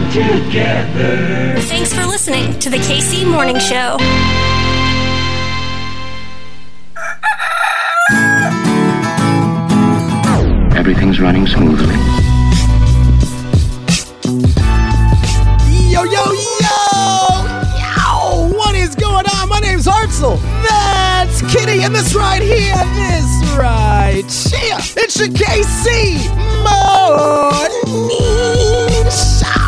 [0.00, 1.60] come together.
[1.62, 3.96] Thanks for listening to the KC Morning Show.
[10.76, 11.94] Everything's running smoothly.
[15.90, 16.24] Yo, yo,
[16.60, 16.78] yo!
[17.78, 18.48] Yo!
[18.56, 19.48] What is going on?
[19.48, 20.40] My name's Hartzell.
[20.62, 26.16] That's Kitty, and this right here, this right here, it's your KC
[26.64, 27.90] Morning
[29.10, 29.59] Show,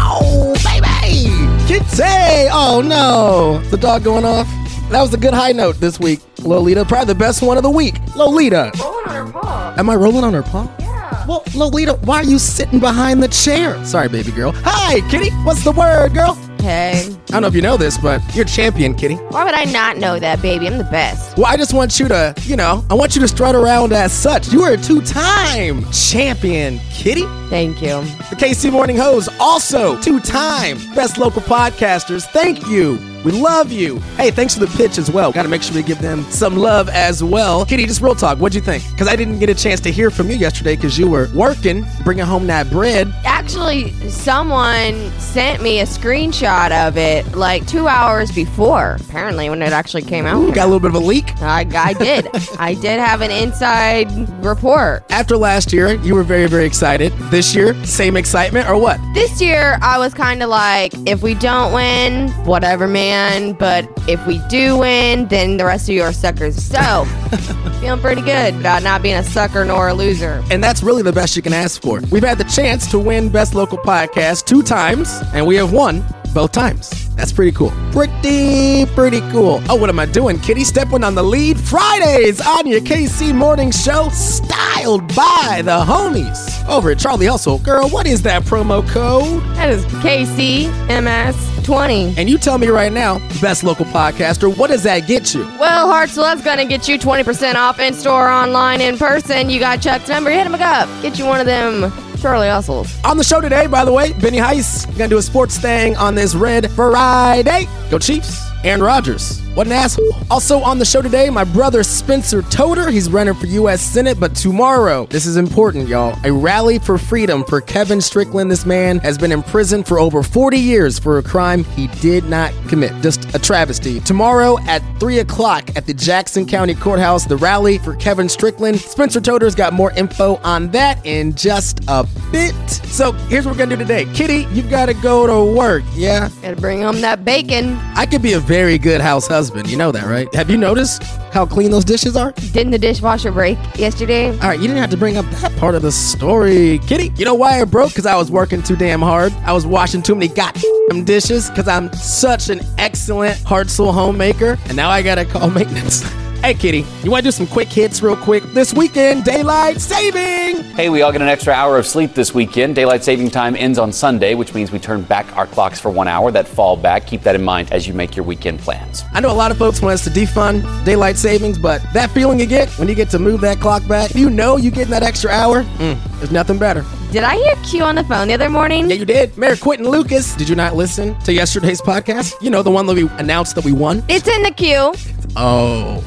[1.72, 2.50] Kitty!
[2.52, 3.58] Oh no!
[3.70, 4.46] The dog going off?
[4.90, 6.84] That was a good high note this week, Lolita.
[6.84, 7.94] Probably the best one of the week.
[8.14, 8.72] Lolita.
[8.78, 9.74] Rolling on her paw.
[9.78, 10.70] Am I rolling on her paw?
[10.78, 11.26] Yeah.
[11.26, 13.82] Well, Lolita, why are you sitting behind the chair?
[13.86, 14.52] Sorry, baby girl.
[14.56, 15.30] Hi, Kitty.
[15.44, 16.34] What's the word, girl?
[16.62, 17.08] Hey.
[17.28, 19.16] I don't know if you know this, but you're champion, Kitty.
[19.16, 20.68] Why would I not know that, baby?
[20.68, 21.36] I'm the best.
[21.36, 24.12] Well, I just want you to, you know, I want you to strut around as
[24.12, 24.52] such.
[24.52, 27.24] You are a two-time champion, Kitty.
[27.50, 28.00] Thank you.
[28.30, 32.24] The KC Morning Hoes, also two-time best local podcasters.
[32.26, 33.11] Thank you.
[33.24, 33.98] We love you.
[34.16, 35.30] Hey, thanks for the pitch as well.
[35.30, 37.64] Got to make sure we give them some love as well.
[37.64, 38.38] Kitty, just real talk.
[38.38, 38.82] What'd you think?
[38.90, 41.86] Because I didn't get a chance to hear from you yesterday because you were working,
[42.02, 43.12] bringing home that bread.
[43.24, 49.72] Actually, someone sent me a screenshot of it like two hours before, apparently, when it
[49.72, 50.52] actually came out.
[50.54, 51.40] Got a little bit of a leak.
[51.40, 52.28] I, I did.
[52.58, 54.10] I did have an inside
[54.44, 55.04] report.
[55.10, 57.12] After last year, you were very, very excited.
[57.30, 58.98] This year, same excitement or what?
[59.14, 63.11] This year, I was kind of like, if we don't win, whatever, man.
[63.12, 66.62] But if we do win, then the rest of you are suckers.
[66.62, 67.04] So,
[67.80, 70.42] feeling pretty good about not being a sucker nor a loser.
[70.50, 72.00] And that's really the best you can ask for.
[72.10, 76.04] We've had the chance to win Best Local Podcast two times, and we have won
[76.34, 77.01] both times.
[77.16, 77.70] That's pretty cool.
[77.92, 79.62] Pretty, pretty cool.
[79.68, 80.38] Oh, what am I doing?
[80.40, 86.66] Kitty stepping on the lead Fridays on your KC Morning Show, styled by the homies
[86.68, 87.58] over at Charlie Hustle.
[87.58, 89.42] Girl, what is that promo code?
[89.56, 92.14] That is KCMS20.
[92.16, 95.42] And you tell me right now, Best Local Podcaster, what does that get you?
[95.60, 99.50] Well, Hartzell, that's going to get you 20% off in store, online, in person.
[99.50, 100.30] You got Chuck's number.
[100.30, 100.88] Hit him up.
[101.02, 102.88] Get you one of them Charlie Hustles.
[103.04, 106.14] On the show today, by the way, Benny Heiss gonna do a sports thing on
[106.14, 107.66] this Red Friday.
[107.90, 108.51] Go Chiefs.
[108.64, 109.40] Aaron Rodgers.
[109.54, 110.14] What an asshole.
[110.30, 112.90] Also on the show today, my brother Spencer Toder.
[112.90, 113.82] He's running for U.S.
[113.82, 116.16] Senate, but tomorrow, this is important, y'all.
[116.24, 118.50] A rally for freedom for Kevin Strickland.
[118.50, 122.24] This man has been in prison for over 40 years for a crime he did
[122.24, 122.92] not commit.
[123.02, 124.00] Just a travesty.
[124.00, 128.78] Tomorrow at 3 o'clock at the Jackson County Courthouse, the rally for Kevin Strickland.
[128.78, 132.54] Spencer Toder's got more info on that in just a bit.
[132.70, 134.06] So here's what we're gonna do today.
[134.14, 136.30] Kitty, you've got to go to work, yeah?
[136.40, 137.76] Gotta bring home that bacon.
[137.94, 139.70] I could be a very good house husband.
[139.70, 140.28] You know that, right?
[140.34, 141.02] Have you noticed
[141.32, 142.32] how clean those dishes are?
[142.32, 144.28] Didn't the dishwasher break yesterday?
[144.28, 147.14] All right, you didn't have to bring up that part of the story, Kitty.
[147.16, 147.92] You know why I broke?
[147.92, 149.32] Because I was working too damn hard.
[149.46, 154.76] I was washing too many goddamn dishes because I'm such an excellent Hartzell homemaker, and
[154.76, 156.04] now I gotta call maintenance.
[156.42, 158.42] Hey, Kitty, you want to do some quick hits real quick?
[158.52, 160.64] This weekend, daylight saving.
[160.74, 162.74] Hey, we all get an extra hour of sleep this weekend.
[162.74, 166.08] Daylight saving time ends on Sunday, which means we turn back our clocks for one
[166.08, 166.32] hour.
[166.32, 167.06] That fall back.
[167.06, 169.04] Keep that in mind as you make your weekend plans.
[169.12, 172.40] I know a lot of folks want us to defund daylight savings, but that feeling
[172.40, 175.04] you get when you get to move that clock back, you know you getting that
[175.04, 175.62] extra hour.
[175.62, 176.84] Mm, there's nothing better.
[177.12, 178.90] Did I hear Q on the phone the other morning?
[178.90, 179.38] Yeah, you did.
[179.38, 180.34] Mayor Quinton Lucas.
[180.34, 182.34] Did you not listen to yesterday's podcast?
[182.42, 184.02] You know, the one that we announced that we won?
[184.08, 184.92] It's in the queue.
[185.36, 186.02] Oh.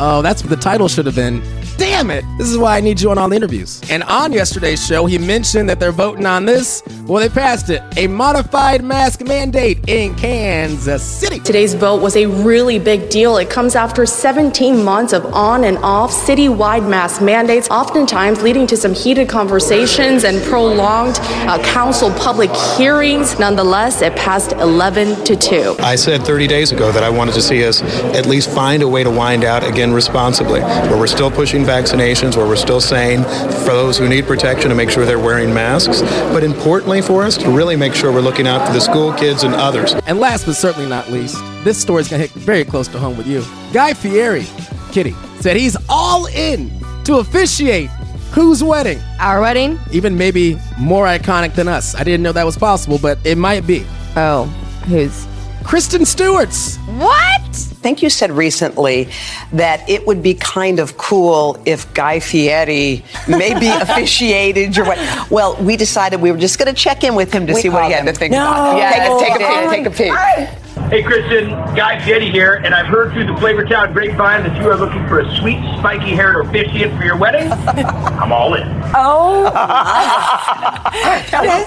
[0.00, 1.42] Oh, that's what the title should have been.
[1.76, 2.24] Damn it!
[2.38, 3.82] This is why I need you on all the interviews.
[3.90, 6.82] And on yesterday's show, he mentioned that they're voting on this.
[7.06, 7.82] Well, they passed it.
[7.96, 11.40] A modified mask mandate in Kansas City.
[11.40, 13.36] Today's vote was a really big deal.
[13.38, 18.76] It comes after 17 months of on and off citywide mask mandates, oftentimes leading to
[18.76, 23.38] some heated conversations and prolonged uh, council public hearings.
[23.38, 25.76] Nonetheless, it passed 11 to 2.
[25.80, 27.82] I said 30 days ago that I wanted to see us
[28.14, 32.36] at least find a way to wind out again responsibly, where we're still pushing vaccinations,
[32.36, 36.02] where we're still saying for those who need protection to make sure they're wearing masks,
[36.32, 39.42] but importantly for us to really make sure we're looking out for the school kids
[39.42, 39.94] and others.
[40.06, 43.26] And last but certainly not least, this story's gonna hit very close to home with
[43.26, 43.42] you.
[43.72, 44.46] Guy Fieri,
[44.92, 46.70] Kitty, said he's all in
[47.04, 47.90] to officiate
[48.32, 49.00] whose wedding?
[49.20, 49.78] Our wedding?
[49.92, 51.94] Even maybe more iconic than us.
[51.94, 53.86] I didn't know that was possible, but it might be.
[54.16, 54.44] Oh,
[54.88, 55.26] who's?
[55.64, 56.76] Kristen Stewart's.
[56.78, 57.73] What?
[57.84, 59.10] I think you said recently
[59.52, 65.04] that it would be kind of cool if Guy Fieri maybe officiated your wedding.
[65.28, 67.68] Well, we decided we were just going to check in with him to We see
[67.68, 68.14] what he had him.
[68.14, 68.38] to think No.
[68.40, 68.78] about.
[68.78, 69.20] Yes.
[69.20, 70.06] Take a, take a peek.
[70.06, 70.63] Take a peek.
[70.90, 74.76] Hey, Kristen, Guy Fieri here, and I've heard through the Flavortown grapevine that you are
[74.76, 77.50] looking for a sweet, spiky-haired officiant for your wedding.
[77.66, 78.66] I'm all in.
[78.94, 79.46] Oh.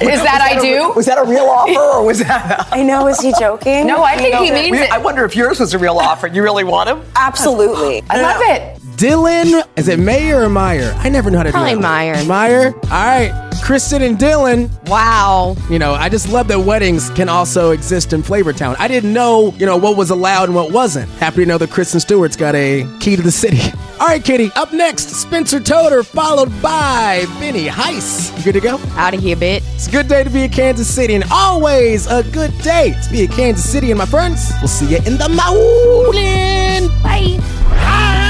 [0.02, 0.92] Is that I do?
[0.96, 2.68] Was that a real offer or was that?
[2.72, 3.08] I know.
[3.08, 3.88] Is he joking?
[3.98, 4.92] No, I think he means We- it.
[4.92, 6.28] I wonder if yours was a real offer.
[6.28, 7.02] You really want him?
[7.16, 8.04] Absolutely.
[8.10, 8.77] I love it.
[8.98, 10.92] Dylan, is it Mayer or Meyer?
[10.98, 11.84] I never know how to Probably do that.
[11.84, 12.26] Meyer.
[12.26, 12.74] Meyer?
[12.74, 13.32] All right.
[13.62, 14.72] Kristen and Dylan.
[14.90, 15.56] Wow.
[15.70, 18.76] You know, I just love that weddings can also exist in Flavortown.
[18.80, 21.12] I didn't know, you know, what was allowed and what wasn't.
[21.12, 23.60] Happy to know that Kristen Stewart's got a key to the city.
[24.00, 24.50] All right, Kitty.
[24.56, 28.36] Up next, Spencer Toder, followed by Benny Heiss.
[28.36, 28.80] You good to go?
[28.96, 29.62] Out of here, bit.
[29.76, 33.12] It's a good day to be in Kansas City, and always a good day to
[33.12, 33.92] be in Kansas City.
[33.92, 36.88] And my friends, we'll see you in the mountain.
[37.04, 37.38] Bye.
[37.78, 38.27] The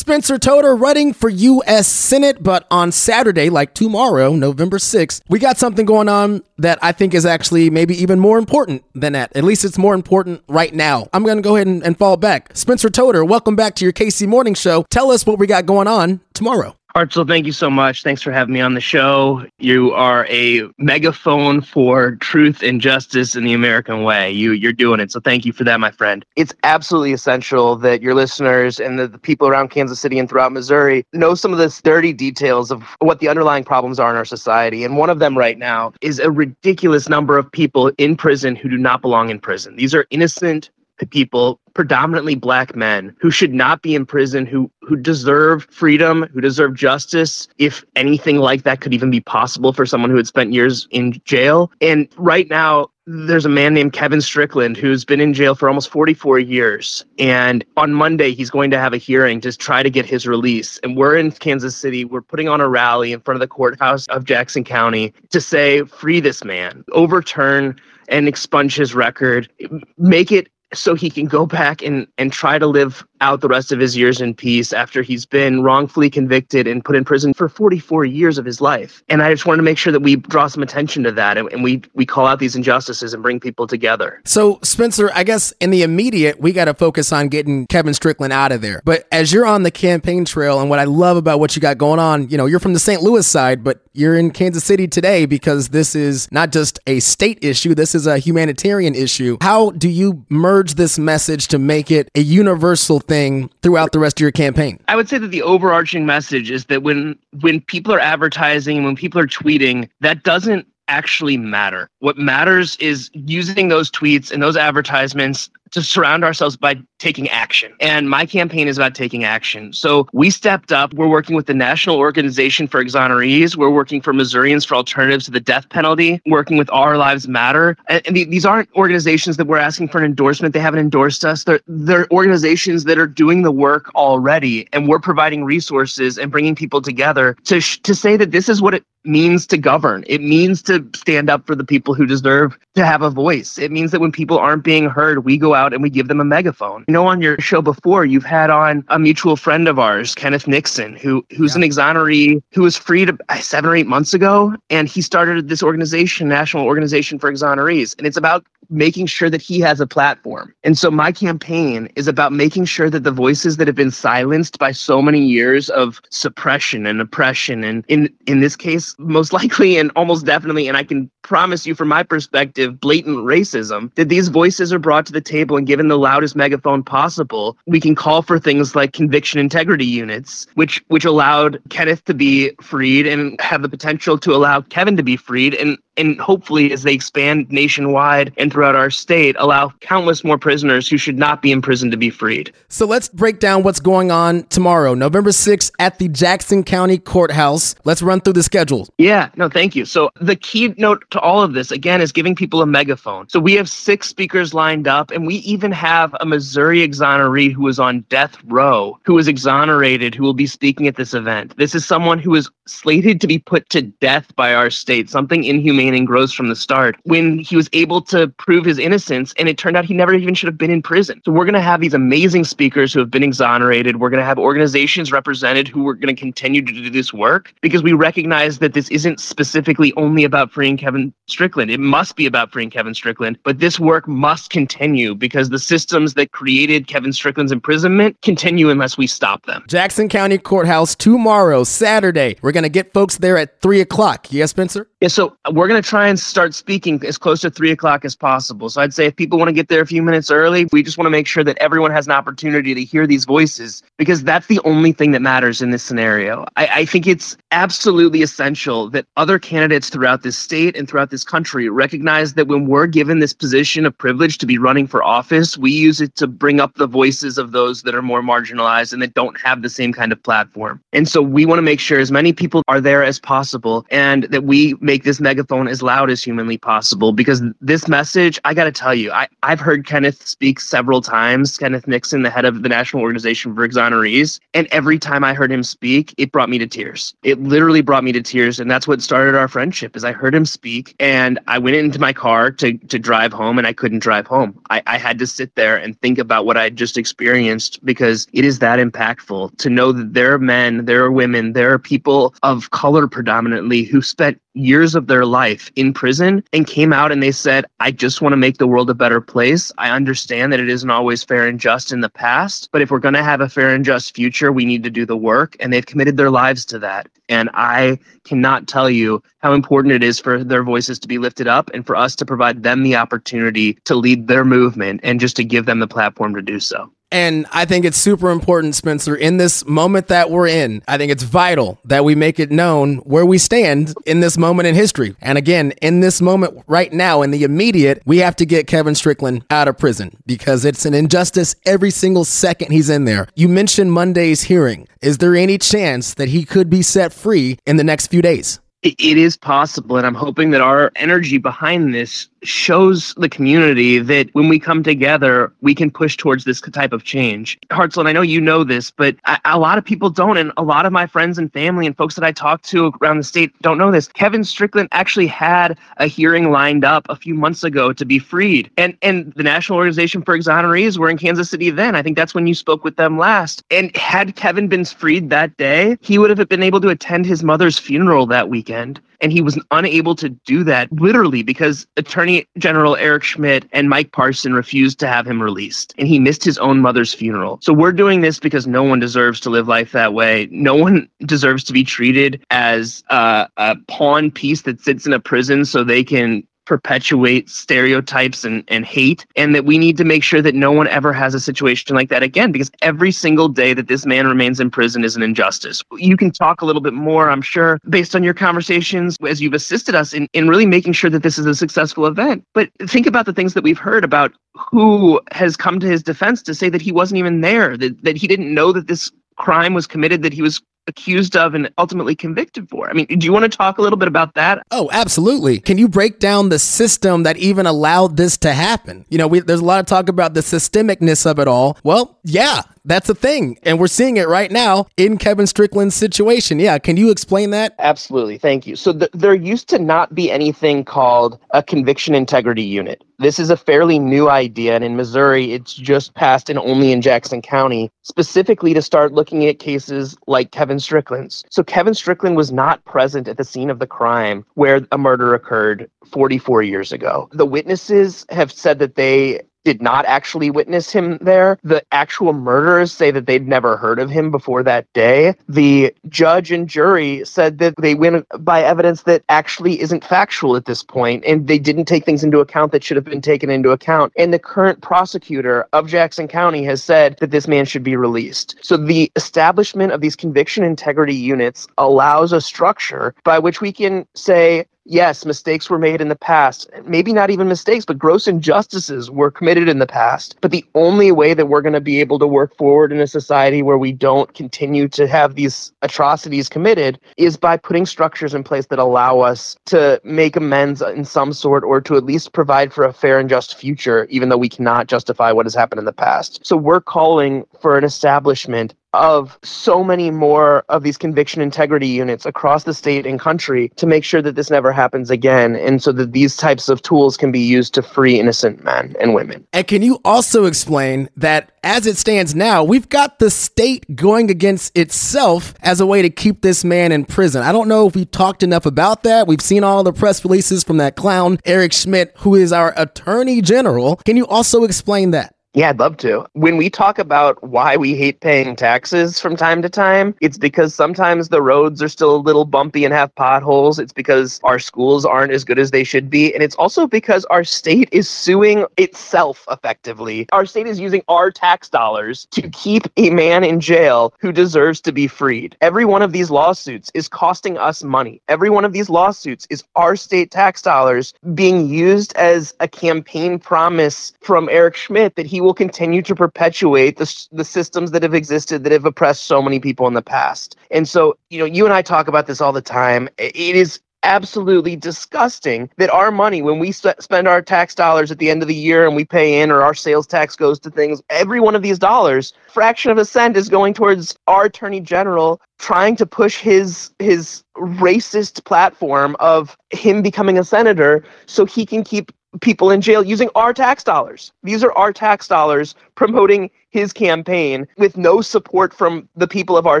[0.00, 1.86] Spencer Toder running for U.S.
[1.86, 6.92] Senate, but on Saturday, like tomorrow, November 6th, we got something going on that I
[6.92, 9.36] think is actually maybe even more important than that.
[9.36, 11.10] At least it's more important right now.
[11.12, 12.56] I'm going to go ahead and, and fall back.
[12.56, 14.86] Spencer Toder, welcome back to your KC Morning Show.
[14.88, 16.74] Tell us what we got going on tomorrow.
[16.96, 18.02] Hartzell, thank you so much.
[18.02, 19.46] Thanks for having me on the show.
[19.58, 24.32] You are a megaphone for truth and justice in the American way.
[24.32, 25.12] You you're doing it.
[25.12, 26.24] So thank you for that, my friend.
[26.34, 30.52] It's absolutely essential that your listeners and the, the people around Kansas City and throughout
[30.52, 34.24] Missouri know some of the dirty details of what the underlying problems are in our
[34.24, 34.82] society.
[34.82, 38.68] And one of them right now is a ridiculous number of people in prison who
[38.68, 39.76] do not belong in prison.
[39.76, 40.70] These are innocent
[41.06, 46.40] people predominantly black men who should not be in prison who who deserve freedom who
[46.40, 50.52] deserve justice if anything like that could even be possible for someone who had spent
[50.52, 55.34] years in jail and right now there's a man named Kevin Strickland who's been in
[55.34, 57.04] jail for almost 44 years.
[57.18, 60.78] And on Monday, he's going to have a hearing to try to get his release.
[60.84, 62.04] And we're in Kansas City.
[62.04, 65.82] We're putting on a rally in front of the courthouse of Jackson County to say,
[65.84, 69.50] free this man, overturn and expunge his record,
[69.98, 73.72] make it so he can go back and, and try to live out the rest
[73.72, 77.48] of his years in peace after he's been wrongfully convicted and put in prison for
[77.48, 79.02] 44 years of his life.
[79.08, 81.52] And I just wanted to make sure that we draw some attention to that and,
[81.52, 84.20] and we, we call out these injustices and bring people together.
[84.24, 88.32] So, Spencer, I guess in the immediate, we got to focus on getting Kevin Strickland
[88.32, 88.82] out of there.
[88.84, 91.78] But as you're on the campaign trail, and what I love about what you got
[91.78, 93.02] going on, you know, you're from the St.
[93.02, 97.38] Louis side, but you're in Kansas City today because this is not just a state
[97.42, 99.36] issue, this is a humanitarian issue.
[99.40, 104.18] How do you merge this message to make it a universal thing throughout the rest
[104.18, 104.78] of your campaign?
[104.88, 108.86] I would say that the overarching message is that when when people are advertising and
[108.86, 111.88] when people are tweeting, that doesn't actually matter.
[112.00, 117.72] What matters is using those tweets and those advertisements to surround ourselves by taking action.
[117.80, 119.72] And my campaign is about taking action.
[119.72, 120.92] So we stepped up.
[120.94, 123.56] We're working with the National Organization for Exonerees.
[123.56, 127.76] We're working for Missourians for Alternatives to the Death Penalty, working with Our Lives Matter.
[127.88, 130.54] And, and these aren't organizations that we're asking for an endorsement.
[130.54, 131.44] They haven't endorsed us.
[131.44, 134.68] They're, they're organizations that are doing the work already.
[134.72, 138.60] And we're providing resources and bringing people together to, sh- to say that this is
[138.60, 140.04] what it means to govern.
[140.06, 143.56] It means to stand up for the people who deserve to have a voice.
[143.56, 146.20] It means that when people aren't being heard, we go out and we give them
[146.20, 146.84] a megaphone.
[146.88, 150.46] You know, on your show before, you've had on a mutual friend of ours, Kenneth
[150.46, 154.88] Nixon, who who's an exoneree who was freed uh, seven or eight months ago, and
[154.88, 159.60] he started this organization, National Organization for Exonerees, and it's about making sure that he
[159.60, 160.54] has a platform.
[160.64, 164.58] And so my campaign is about making sure that the voices that have been silenced
[164.58, 169.76] by so many years of suppression and oppression and in in this case most likely
[169.76, 174.28] and almost definitely and I can promise you from my perspective blatant racism that these
[174.28, 178.22] voices are brought to the table and given the loudest megaphone possible we can call
[178.22, 183.62] for things like conviction integrity units which which allowed Kenneth to be freed and have
[183.62, 188.32] the potential to allow Kevin to be freed and and hopefully as they expand nationwide
[188.36, 191.96] and throughout our state allow countless more prisoners who should not be in prison to
[191.96, 196.62] be freed So let's break down what's going on tomorrow, November 6th at the Jackson
[196.62, 197.74] County Courthouse.
[197.84, 198.88] Let's run through the schedule.
[198.98, 199.84] Yeah, no, thank you.
[199.84, 203.28] So the keynote to all of this, again, is giving people a megaphone.
[203.28, 207.66] So we have six speakers lined up, and we even have a Missouri exoneree who
[207.68, 211.56] is on death row, who is exonerated, who will be speaking at this event.
[211.56, 215.44] This is someone who is slated to be put to death by our state, something
[215.44, 219.48] inhumane and gross from the start when he was able to prove his innocence and
[219.48, 221.20] it turned out he never even should have been in prison.
[221.24, 224.00] So we're going to have these amazing speakers who have been exonerated.
[224.00, 227.52] We're going to have organizations represented who are going to continue to do this work
[227.60, 231.70] because we recognize that this isn't specifically only about freeing Kevin Strickland.
[231.70, 236.14] It must be about freeing Kevin Strickland, but this work must continue because the systems
[236.14, 239.64] that created Kevin Strickland's imprisonment continue unless we stop them.
[239.68, 242.36] Jackson County Courthouse tomorrow, Saturday.
[242.42, 244.32] We're going to get folks there at 3 o'clock.
[244.32, 244.88] Yes, Spencer?
[245.00, 248.16] Yeah, so we're going to try and start speaking as close to 3 o'clock as
[248.16, 248.68] possible.
[248.68, 250.98] So I'd say if people want to get there a few minutes early, we just
[250.98, 254.48] want to make sure that everyone has an opportunity to hear these voices because that's
[254.48, 256.44] the only thing that matters in this scenario.
[256.56, 261.24] I, I think it's absolutely essential that other candidates throughout this state and throughout this
[261.24, 265.56] country recognize that when we're given this position of privilege to be running for office,
[265.56, 269.00] we use it to bring up the voices of those that are more marginalized and
[269.02, 270.80] that don't have the same kind of platform.
[270.92, 274.24] And so we want to make sure as many people are there as possible and
[274.24, 278.64] that we make this megaphone as loud as humanly possible because this message, I got
[278.64, 282.62] to tell you, I, I've heard Kenneth speak several times, Kenneth Nixon, the head of
[282.62, 284.40] the National Organization for Exonerees.
[284.54, 287.14] And every time I heard him speak, it brought me to tears.
[287.22, 288.60] It literally brought me to tears.
[288.60, 291.98] And that's what started our friendship is I heard him speak and I went into
[291.98, 294.58] my car to, to drive home and I couldn't drive home.
[294.70, 298.44] I, I had to sit there and think about what I just experienced because it
[298.44, 302.34] is that impactful to know that there are men, there are women, there are people
[302.42, 307.22] of color predominantly who spent years of their life in prison and came out and
[307.22, 309.70] they said, I just want to make the world a better place.
[309.78, 312.98] I understand that it isn't always fair and just in the past, but if we're
[312.98, 315.56] going to have a fair and just future, we need to do the work.
[315.60, 317.08] And they've committed their lives to that.
[317.28, 321.46] And I cannot tell you how important it is for their voices to be lifted
[321.46, 325.36] up and for us to provide them the opportunity to lead their movement and just
[325.36, 326.90] to give them the platform to do so.
[327.12, 330.82] And I think it's super important, Spencer, in this moment that we're in.
[330.86, 334.68] I think it's vital that we make it known where we stand in this moment
[334.68, 335.16] in history.
[335.20, 338.94] And again, in this moment right now, in the immediate, we have to get Kevin
[338.94, 343.26] Strickland out of prison because it's an injustice every single second he's in there.
[343.34, 344.86] You mentioned Monday's hearing.
[345.02, 348.60] Is there any chance that he could be set free in the next few days?
[348.82, 354.28] it is possible and i'm hoping that our energy behind this shows the community that
[354.32, 357.58] when we come together we can push towards this type of change.
[357.70, 360.62] Hartzell i know you know this but I, a lot of people don't and a
[360.62, 363.52] lot of my friends and family and folks that i talk to around the state
[363.62, 364.08] don't know this.
[364.08, 368.70] Kevin strickland actually had a hearing lined up a few months ago to be freed.
[368.76, 371.94] And and the national organization for exonerees were in kansas city then.
[371.94, 373.62] I think that's when you spoke with them last.
[373.70, 377.42] And had kevin been freed that day he would have been able to attend his
[377.42, 379.00] mother's funeral that weekend weekend.
[379.20, 384.12] And he was unable to do that literally because Attorney General Eric Schmitt and Mike
[384.12, 385.94] Parson refused to have him released.
[385.98, 387.58] And he missed his own mother's funeral.
[387.62, 390.48] So we're doing this because no one deserves to live life that way.
[390.50, 395.20] No one deserves to be treated as a, a pawn piece that sits in a
[395.20, 400.22] prison so they can perpetuate stereotypes and, and hate, and that we need to make
[400.22, 403.74] sure that no one ever has a situation like that again, because every single day
[403.74, 405.82] that this man remains in prison is an injustice.
[405.96, 409.52] You can talk a little bit more, I'm sure, based on your conversations as you've
[409.52, 412.44] assisted us in, in really making sure that this is a successful event.
[412.54, 416.40] But think about the things that we've heard about who has come to his defense
[416.44, 419.74] to say that he wasn't even there, that, that he didn't know that this crime
[419.74, 422.90] was committed, that he was accused of and ultimately convicted for.
[422.90, 424.62] I mean, do you want to talk a little bit about that?
[424.70, 425.60] Oh, absolutely.
[425.60, 429.06] Can you break down the system that even allowed this to happen?
[429.08, 431.78] You know, we, there's a lot of talk about the systemicness of it all.
[431.82, 433.58] Well, yeah, that's a thing.
[433.62, 436.58] And we're seeing it right now in Kevin Strickland's situation.
[436.58, 436.78] Yeah.
[436.78, 437.74] Can you explain that?
[437.78, 438.38] Absolutely.
[438.38, 438.76] Thank you.
[438.76, 443.04] So, th- there used to not be anything called a conviction integrity unit.
[443.18, 444.74] This is a fairly new idea.
[444.74, 449.44] And in Missouri, it's just passed and only in Jackson County, specifically to start looking
[449.46, 451.44] at cases like Kevin Strickland's.
[451.50, 455.34] So, Kevin Strickland was not present at the scene of the crime where a murder
[455.34, 457.28] occurred 44 years ago.
[457.32, 461.58] The witnesses have said that they did not actually witness him there.
[461.62, 465.34] The actual murderers say that they'd never heard of him before that day.
[465.48, 470.64] The judge and jury said that they went by evidence that actually isn't factual at
[470.64, 473.70] this point, and they didn't take things into account that should have been taken into
[473.70, 474.12] account.
[474.16, 478.56] And the current prosecutor of Jackson County has said that this man should be released.
[478.62, 484.06] So the establishment of these conviction integrity units allows a structure by which we can
[484.14, 486.68] say, yes, mistakes were made in the past.
[486.84, 490.36] Maybe not even mistakes, but gross injustices were committed in the past.
[490.40, 493.06] But the only way that we're going to be able to work forward in a
[493.06, 498.42] society where we don't continue to have these atrocities committed is by putting structures in
[498.42, 502.72] place that allow us to make amends in some sort or to at least provide
[502.72, 505.84] for a fair and just future, even though we cannot justify what has happened in
[505.84, 506.40] the past.
[506.44, 512.26] So we're calling for an establishment of so many more of these conviction integrity units
[512.26, 515.92] across the state and country to make sure that this never happens again and so
[515.92, 519.46] that these types of tools can be used to free innocent men and women.
[519.52, 524.30] And can you also explain that as it stands now, we've got the state going
[524.30, 527.42] against itself as a way to keep this man in prison?
[527.42, 529.26] I don't know if we talked enough about that.
[529.26, 533.42] We've seen all the press releases from that clown, Eric Schmitt, who is our attorney
[533.42, 533.96] general.
[533.96, 535.34] Can you also explain that?
[535.52, 536.24] Yeah, I'd love to.
[536.34, 540.76] When we talk about why we hate paying taxes from time to time, it's because
[540.76, 543.80] sometimes the roads are still a little bumpy and have potholes.
[543.80, 546.32] It's because our schools aren't as good as they should be.
[546.32, 550.28] And it's also because our state is suing itself effectively.
[550.30, 554.80] Our state is using our tax dollars to keep a man in jail who deserves
[554.82, 555.56] to be freed.
[555.60, 558.22] Every one of these lawsuits is costing us money.
[558.28, 563.40] Every one of these lawsuits is our state tax dollars being used as a campaign
[563.40, 568.64] promise from Eric Schmitt that will continue to perpetuate the, the systems that have existed
[568.64, 570.56] that have oppressed so many people in the past.
[570.70, 573.08] And so, you know, you and I talk about this all the time.
[573.18, 578.30] It is absolutely disgusting that our money when we spend our tax dollars at the
[578.30, 581.02] end of the year and we pay in or our sales tax goes to things
[581.10, 585.40] every one of these dollars fraction of a cent is going towards our attorney general
[585.58, 591.84] trying to push his his racist platform of him becoming a senator so he can
[591.84, 594.32] keep people in jail using our tax dollars.
[594.42, 599.66] These are our tax dollars promoting his campaign with no support from the people of
[599.66, 599.80] our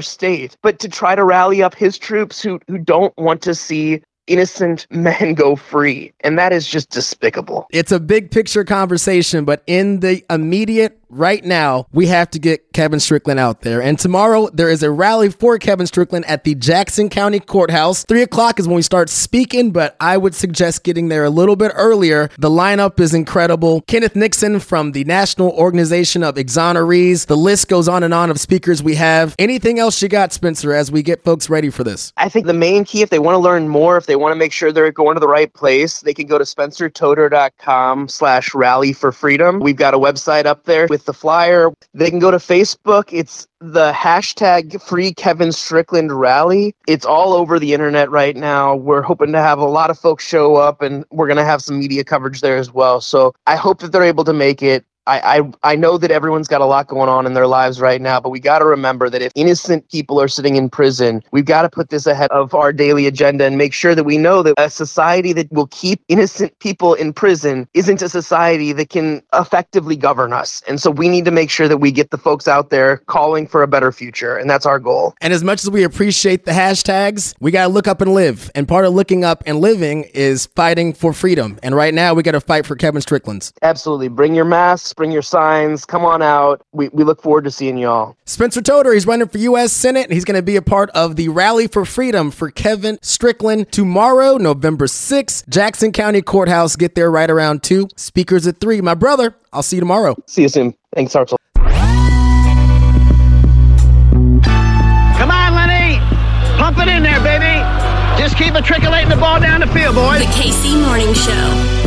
[0.00, 4.02] state, but to try to rally up his troops who, who don't want to see
[4.26, 6.12] innocent men go free.
[6.20, 7.66] And that is just despicable.
[7.72, 12.72] It's a big picture conversation, but in the immediate right now, we have to get
[12.72, 13.82] Kevin Strickland out there.
[13.82, 18.04] And tomorrow, there is a rally for Kevin Strickland at the Jackson County Courthouse.
[18.04, 21.56] Three o'clock is when we start speaking, but I would suggest getting there a little
[21.56, 22.30] bit earlier.
[22.38, 23.82] The lineup is incredible.
[23.82, 27.26] Kenneth Nixon from the National Organization of Exonerees.
[27.26, 29.34] The list goes on and on of speakers we have.
[29.38, 32.12] Anything else you got, Spencer, as we get folks ready for this?
[32.16, 34.36] I think the main key, if they want to learn more, if they want to
[34.36, 38.92] make sure they're going to the right place, they can go to spencertoder.com slash rally
[38.92, 39.60] for freedom.
[39.60, 41.70] We've got a website up there with the flyer.
[41.94, 43.04] They can go to Facebook.
[43.12, 46.74] It's the hashtag free Kevin Strickland rally.
[46.86, 48.74] It's all over the internet right now.
[48.74, 51.62] We're hoping to have a lot of folks show up and we're going to have
[51.62, 53.00] some media coverage there as well.
[53.00, 54.84] So I hope that they're able to make it.
[55.06, 58.00] I, I, I know that everyone's got a lot going on in their lives right
[58.00, 61.44] now, but we got to remember that if innocent people are sitting in prison, we've
[61.44, 64.42] got to put this ahead of our daily agenda and make sure that we know
[64.42, 69.22] that a society that will keep innocent people in prison isn't a society that can
[69.34, 70.62] effectively govern us.
[70.68, 73.46] And so we need to make sure that we get the folks out there calling
[73.46, 74.36] for a better future.
[74.36, 75.14] And that's our goal.
[75.20, 78.50] And as much as we appreciate the hashtags, we got to look up and live.
[78.54, 81.58] And part of looking up and living is fighting for freedom.
[81.62, 83.52] And right now, we got to fight for Kevin Strickland's.
[83.62, 84.08] Absolutely.
[84.08, 84.44] Bring your
[84.90, 86.62] masks bring your signs, come on out.
[86.72, 88.16] We, we look forward to seeing y'all.
[88.26, 89.72] Spencer Toder, he's running for U.S.
[89.72, 90.12] Senate.
[90.12, 94.36] He's going to be a part of the Rally for Freedom for Kevin Strickland tomorrow,
[94.36, 96.76] November 6th, Jackson County Courthouse.
[96.76, 97.88] Get there right around 2.
[97.96, 98.80] Speakers at 3.
[98.80, 100.16] My brother, I'll see you tomorrow.
[100.26, 100.74] See you soon.
[100.94, 101.36] Thanks, Hartzell.
[105.16, 105.98] Come on, Lenny.
[106.58, 107.60] Pump it in there, baby.
[108.20, 110.18] Just keep matriculating the ball down the field, boys.
[110.18, 111.79] The KC Morning Show.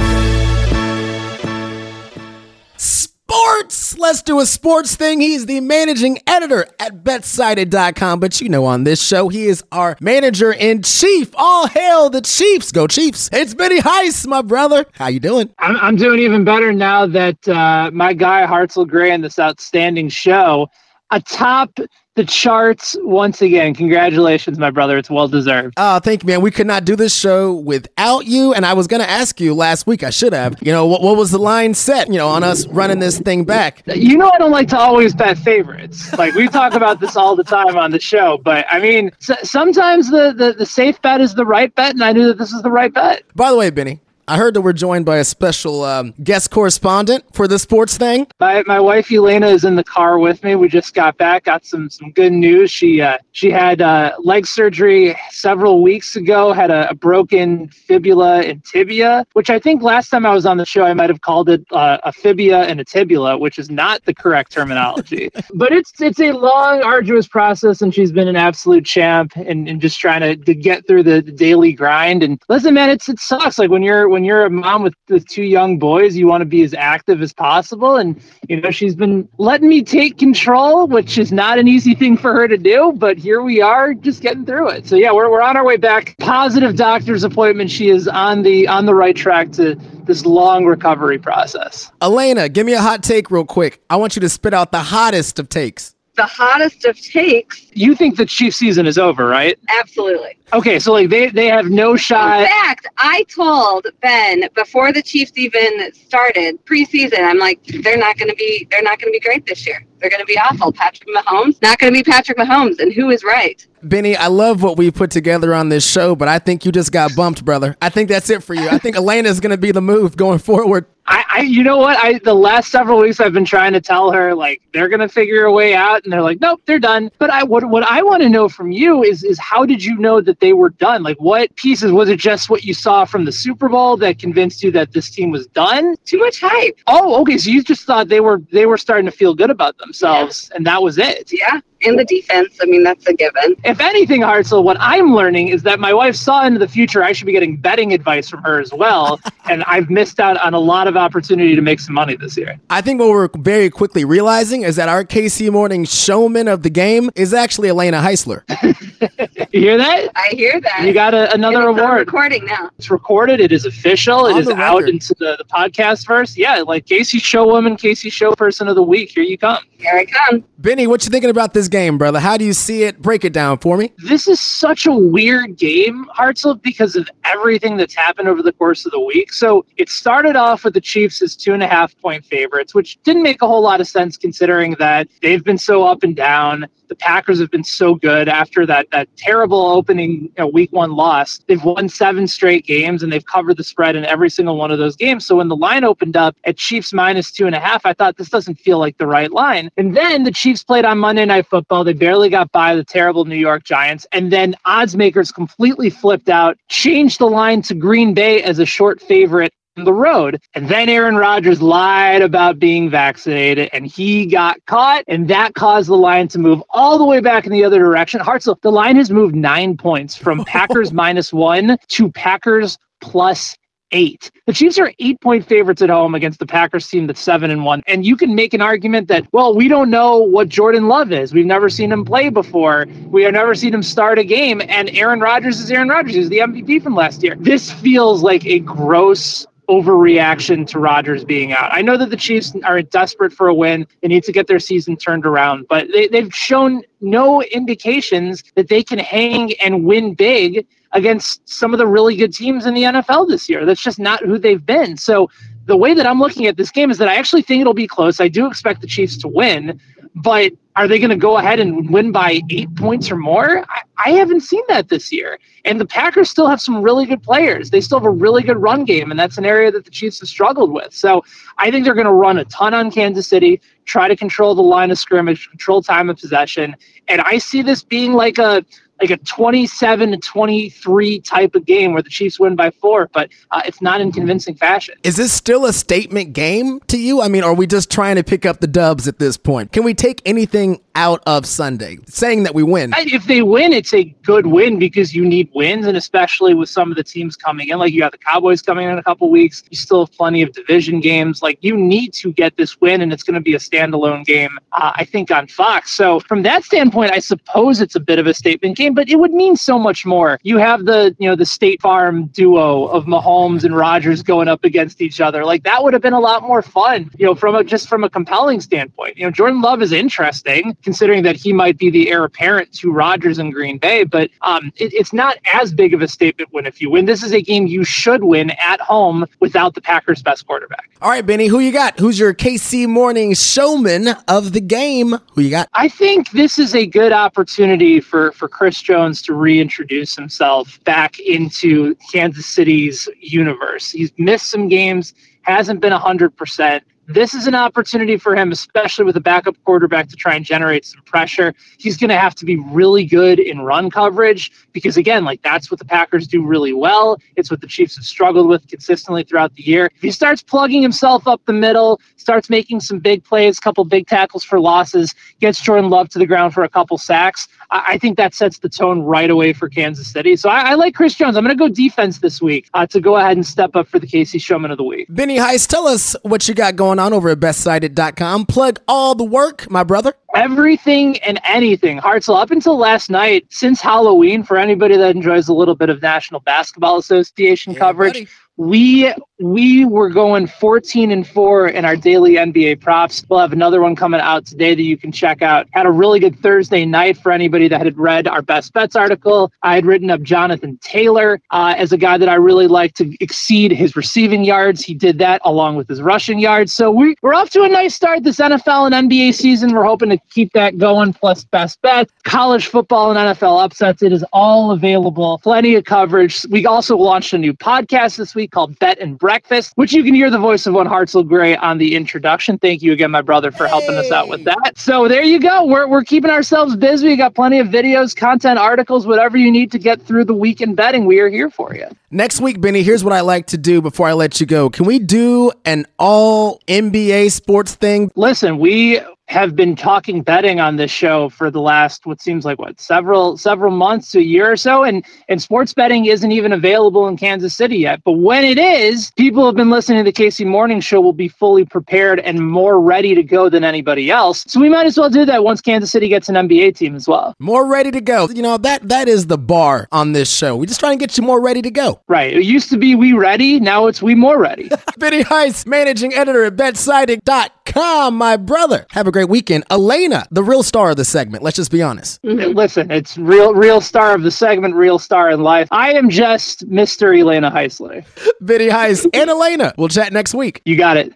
[3.97, 5.21] Let's do a sports thing.
[5.21, 8.19] He's the managing editor at betsided.com.
[8.19, 11.32] But you know, on this show, he is our manager in chief.
[11.36, 12.71] All hail the Chiefs.
[12.71, 13.29] Go Chiefs.
[13.32, 14.86] It's Benny Heiss, my brother.
[14.93, 15.49] How you doing?
[15.60, 20.10] I'm, I'm doing even better now that uh, my guy Hartzell Gray and this outstanding
[20.10, 20.67] show
[21.12, 21.77] atop
[22.15, 23.73] the charts once again.
[23.73, 24.97] Congratulations, my brother.
[24.97, 25.73] It's well deserved.
[25.78, 26.41] Oh, thank you, man.
[26.41, 28.54] We could not do this show without you.
[28.54, 31.02] And I was going to ask you last week, I should have, you know, what,
[31.02, 33.84] what was the line set, you know, on us running this thing back?
[33.88, 36.13] You know, I don't like to always bet favorites.
[36.17, 38.38] Like, we talk about this all the time on the show.
[38.43, 41.93] But I mean, sometimes the, the, the safe bet is the right bet.
[41.93, 43.23] And I knew that this is the right bet.
[43.36, 47.25] By the way, Benny, I heard that we're joined by a special um, guest correspondent
[47.33, 48.27] for the sports thing.
[48.39, 50.55] My, my wife Elena is in the car with me.
[50.55, 52.71] We just got back, got some some good news.
[52.71, 56.53] She uh, she had uh, leg surgery several weeks ago.
[56.53, 60.55] Had a, a, broken fibula and tibia, which I think last time I was on
[60.55, 63.69] the show I might have called it uh, a fibia and a tibula, which is
[63.69, 65.29] not the correct terminology.
[65.53, 69.81] but it's it's a long, arduous process, and she's been an absolute champ and, and
[69.81, 72.23] just trying to, to get through the, the daily grind.
[72.23, 73.59] And listen, man, it's it sucks.
[73.59, 76.45] Like when you're when you're a mom with, with two young boys, you want to
[76.45, 77.97] be as active as possible.
[77.97, 82.15] And, you know, she's been letting me take control, which is not an easy thing
[82.15, 82.93] for her to do.
[82.95, 84.88] But here we are just getting through it.
[84.88, 86.15] So, yeah, we're, we're on our way back.
[86.19, 87.71] Positive doctor's appointment.
[87.71, 91.91] She is on the on the right track to this long recovery process.
[92.02, 93.82] Elena, give me a hot take real quick.
[93.89, 95.92] I want you to spit out the hottest of takes.
[96.15, 97.65] The hottest of takes.
[97.73, 99.58] You think the Chiefs season is over, right?
[99.80, 100.38] Absolutely.
[100.54, 102.41] Okay, so like they they have no shot.
[102.41, 108.17] In fact, I told Ben before the Chiefs even started preseason, I'm like, they're not
[108.17, 109.84] going to be they're not going to be great this year.
[109.99, 110.71] They're going to be awful.
[110.71, 113.65] Patrick Mahomes not going to be Patrick Mahomes, and who is right?
[113.82, 116.91] Benny, I love what we put together on this show, but I think you just
[116.91, 117.76] got bumped, brother.
[117.82, 118.69] I think that's it for you.
[118.69, 120.86] I think Elena is going to be the move going forward.
[121.33, 121.97] I, you know what?
[121.97, 125.45] I the last several weeks I've been trying to tell her like they're gonna figure
[125.45, 127.09] a way out, and they're like, nope, they're done.
[127.17, 129.97] But I what what I want to know from you is is how did you
[129.97, 131.01] know that they were done?
[131.01, 132.19] Like, what pieces was it?
[132.19, 135.47] Just what you saw from the Super Bowl that convinced you that this team was
[135.47, 135.95] done?
[136.05, 136.77] Too much hype.
[136.85, 137.39] Oh, okay.
[137.39, 140.57] So you just thought they were they were starting to feel good about themselves, yeah.
[140.57, 141.31] and that was it.
[141.33, 142.57] Yeah in the defense.
[142.61, 143.55] I mean, that's a given.
[143.63, 147.03] If anything, Hartzell, what I'm learning is that my wife saw into the future.
[147.03, 149.19] I should be getting betting advice from her as well.
[149.45, 152.59] and I've missed out on a lot of opportunity to make some money this year.
[152.69, 156.69] I think what we're very quickly realizing is that our KC Morning showman of the
[156.69, 158.43] game is actually Elena Heisler.
[159.51, 160.09] you hear that?
[160.15, 160.83] I hear that.
[160.83, 161.99] You got a, another award.
[161.99, 162.69] recording now.
[162.77, 163.39] It's recorded.
[163.39, 164.27] It is official.
[164.27, 166.37] It is out into the, the podcast verse.
[166.37, 169.11] Yeah, like KC Showwoman, KC Show Person of the Week.
[169.11, 169.63] Here you come.
[169.77, 170.43] Here I come.
[170.59, 172.19] Benny, what you thinking about this game, brother?
[172.19, 173.01] How do you see it?
[173.01, 173.91] Break it down for me.
[173.97, 178.85] This is such a weird game, Hartzell, because of everything that's happened over the course
[178.85, 179.33] of the week.
[179.33, 183.01] So it started off with the Chiefs as two and a half point favorites, which
[183.03, 186.67] didn't make a whole lot of sense considering that they've been so up and down.
[186.93, 190.91] The Packers have been so good after that that terrible opening you know, week one
[190.91, 191.39] loss.
[191.47, 194.77] They've won seven straight games and they've covered the spread in every single one of
[194.77, 195.25] those games.
[195.25, 198.17] So when the line opened up at Chiefs minus two and a half, I thought
[198.17, 199.71] this doesn't feel like the right line.
[199.75, 201.84] And then the Chiefs played on Monday Night Football.
[201.84, 204.06] They barely got by the terrible New York Giants.
[204.12, 208.67] And then odds makers completely flipped out, changed the line to Green Bay as a
[208.67, 210.39] short favorite the road.
[210.53, 215.03] And then Aaron Rodgers lied about being vaccinated and he got caught.
[215.07, 218.21] And that caused the line to move all the way back in the other direction.
[218.21, 223.57] Hartzell, the line has moved nine points from Packers minus one to Packers plus
[223.93, 224.31] eight.
[224.47, 227.63] The Chiefs are eight point favorites at home against the Packers team that's seven and
[227.63, 227.81] one.
[227.88, 231.33] And you can make an argument that, well, we don't know what Jordan Love is.
[231.33, 232.88] We've never seen him play before.
[233.05, 234.62] We have never seen him start a game.
[234.67, 236.15] And Aaron Rodgers is Aaron Rodgers.
[236.15, 237.36] He's the MVP from last year.
[237.39, 241.69] This feels like a gross overreaction to Rodgers being out.
[241.71, 243.88] I know that the Chiefs are desperate for a win.
[244.02, 248.67] They need to get their season turned around, but they, they've shown no indications that
[248.67, 252.84] they can hang and win big against some of the really good teams in the
[252.84, 253.65] NFL this year.
[253.65, 254.97] That's just not who they've been.
[254.97, 255.30] So
[255.65, 257.88] the way that I'm looking at this game is that I actually think it'll be
[257.88, 258.19] close.
[258.19, 259.80] I do expect the Chiefs to win,
[260.15, 263.63] but are they going to go ahead and win by eight points or more?
[263.69, 265.39] I, I, haven't seen that this year.
[265.65, 267.69] And the Packers still have some really good players.
[267.69, 270.19] They still have a really good run game, and that's an area that the Chiefs
[270.21, 270.93] have struggled with.
[270.93, 271.23] So
[271.58, 274.63] I think they're going to run a ton on Kansas City, try to control the
[274.63, 276.76] line of scrimmage, control time of possession.
[277.08, 278.65] And I see this being like a
[279.03, 283.29] like a 27 to 23 type of game where the Chiefs win by four, but
[283.51, 284.95] uh, it's not in convincing fashion.
[285.03, 287.21] Is this still a statement game to you?
[287.21, 289.73] I mean, are we just trying to pick up the dubs at this point?
[289.73, 292.93] Can we take anything out of Sunday, saying that we win?
[292.97, 296.89] If they win, it's a good win because you need wins, and especially with some
[296.89, 299.63] of the teams coming in, like you got the Cowboys coming in a couple weeks,
[299.69, 301.41] you still have plenty of division games.
[301.41, 304.58] Like you need to get this win, and it's going to be a standalone game,
[304.71, 305.91] uh, I think, on Fox.
[305.91, 309.17] So from that standpoint, I suppose it's a bit of a statement game but it
[309.17, 310.39] would mean so much more.
[310.43, 314.63] You have the, you know, the State Farm duo of Mahomes and Rodgers going up
[314.63, 315.45] against each other.
[315.45, 318.03] Like that would have been a lot more fun, you know, from a just from
[318.03, 319.17] a compelling standpoint.
[319.17, 322.91] You know, Jordan Love is interesting considering that he might be the heir apparent to
[322.91, 326.65] Rodgers in Green Bay, but um, it, it's not as big of a statement win
[326.65, 327.05] if you win.
[327.05, 330.89] This is a game you should win at home without the Packers' best quarterback.
[331.01, 331.99] All right, Benny, who you got?
[331.99, 335.15] Who's your KC Morning showman of the game?
[335.33, 335.69] Who you got?
[335.73, 341.19] I think this is a good opportunity for for Chris Jones to reintroduce himself back
[341.19, 343.91] into Kansas City's universe.
[343.91, 349.17] He's missed some games, hasn't been 100% this is an opportunity for him, especially with
[349.17, 351.53] a backup quarterback, to try and generate some pressure.
[351.77, 355.69] He's going to have to be really good in run coverage because, again, like that's
[355.69, 357.17] what the Packers do really well.
[357.35, 359.89] It's what the Chiefs have struggled with consistently throughout the year.
[359.95, 363.83] If he starts plugging himself up the middle, starts making some big plays, a couple
[363.83, 367.93] big tackles for losses, gets Jordan Love to the ground for a couple sacks, I,
[367.93, 370.35] I think that sets the tone right away for Kansas City.
[370.35, 371.35] So I, I like Chris Jones.
[371.35, 373.99] I'm going to go defense this week uh, to go ahead and step up for
[373.99, 375.07] the KC Showman of the Week.
[375.09, 378.45] Benny Heist, tell us what you got going on over at betsided.com.
[378.45, 380.13] Plug all the work, my brother.
[380.35, 381.99] Everything and anything.
[381.99, 386.01] Hartzell, up until last night, since Halloween, for anybody that enjoys a little bit of
[386.01, 388.27] National Basketball Association coverage, buddy.
[388.57, 393.25] we we were going 14 and 4 in our daily NBA props.
[393.29, 395.67] We'll have another one coming out today that you can check out.
[395.73, 399.51] Had a really good Thursday night for anybody that had read our best bets article.
[399.63, 403.13] I had written up Jonathan Taylor uh, as a guy that I really like to
[403.19, 404.81] exceed his receiving yards.
[404.81, 406.73] He did that along with his rushing yards.
[406.73, 409.73] So we, we're off to a nice start this NFL and NBA season.
[409.73, 414.01] We're hoping to keep that going, plus best bets, college football and NFL upsets.
[414.01, 415.39] It is all available.
[415.43, 416.45] Plenty of coverage.
[416.49, 420.13] We also launched a new podcast this week called Bet and Breakfast, which you can
[420.13, 422.57] hear the voice of one Hartzell Gray on the introduction.
[422.57, 424.73] Thank you again, my brother, for helping us out with that.
[424.75, 425.65] So there you go.
[425.65, 427.09] We're, we're keeping ourselves busy.
[427.09, 430.62] We got plenty of videos, content, articles, whatever you need to get through the week
[430.62, 431.05] in betting.
[431.05, 431.88] We are here for you.
[432.12, 434.69] Next week, Benny, here's what I like to do before I let you go.
[434.69, 438.12] Can we do an all NBA sports thing?
[438.15, 442.59] Listen, we have been talking betting on this show for the last what seems like
[442.59, 447.07] what several several months a year or so and and sports betting isn't even available
[447.07, 450.45] in Kansas City yet but when it is people have been listening to the KC
[450.45, 454.59] Morning show will be fully prepared and more ready to go than anybody else so
[454.59, 457.33] we might as well do that once Kansas City gets an NBA team as well
[457.39, 458.27] More ready to go.
[458.29, 460.55] You know, that that is the bar on this show.
[460.55, 462.01] We just trying to get you more ready to go.
[462.07, 466.13] right it used to be we ready now it's we more ready Benny Heiss, managing
[466.13, 468.86] editor at betsided.com, my brother.
[468.91, 469.63] Have a great weekend.
[469.71, 471.43] Elena, the real star of the segment.
[471.43, 472.21] Let's just be honest.
[472.23, 472.58] Mm-hmm.
[472.58, 476.67] listen it's real real star of the segment real star in life I am just
[476.69, 477.17] Mr.
[477.17, 478.06] Elena Heisler
[478.41, 479.73] Benny Heiss and Elena.
[479.78, 480.62] We'll chat next week.
[480.65, 481.13] you got it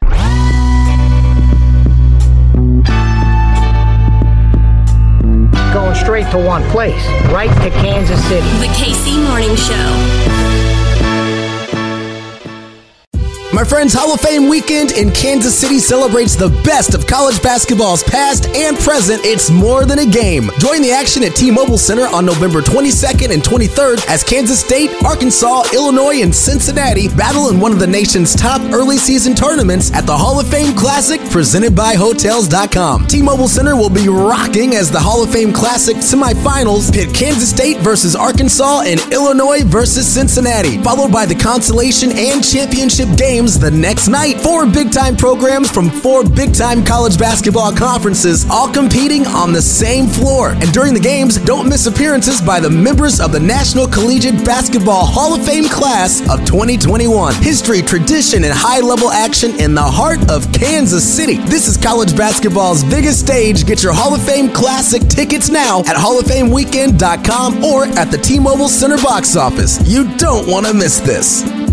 [5.74, 8.48] Going straight to one place, right to Kansas City.
[8.60, 10.27] The KC Morning Show.
[13.54, 18.04] My friends, Hall of Fame weekend in Kansas City celebrates the best of college basketball's
[18.04, 19.24] past and present.
[19.24, 20.52] It's more than a game.
[20.60, 25.64] Join the action at T-Mobile Center on November 22nd and 23rd as Kansas State, Arkansas,
[25.74, 30.16] Illinois, and Cincinnati battle in one of the nation's top early season tournaments at the
[30.16, 33.08] Hall of Fame Classic presented by Hotels.com.
[33.08, 37.78] T-Mobile Center will be rocking as the Hall of Fame Classic semifinals pit Kansas State
[37.78, 44.08] versus Arkansas and Illinois versus Cincinnati, followed by the consolation and championship games the next
[44.08, 44.40] night.
[44.42, 49.62] Four big time programs from four big time college basketball conferences all competing on the
[49.62, 50.52] same floor.
[50.52, 55.06] And during the games, don't miss appearances by the members of the National Collegiate Basketball
[55.06, 57.36] Hall of Fame class of 2021.
[57.36, 61.38] History, tradition, and high level action in the heart of Kansas City.
[61.38, 63.68] This is college basketball's biggest stage.
[63.68, 68.70] Get your Hall of Fame Classic tickets now at HallOfFameWeekend.com or at the T Mobile
[68.70, 69.78] Center box office.
[69.88, 71.67] You don't want to miss this.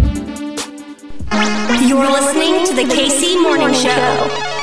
[1.83, 4.54] You're listening to the KC Morning Show.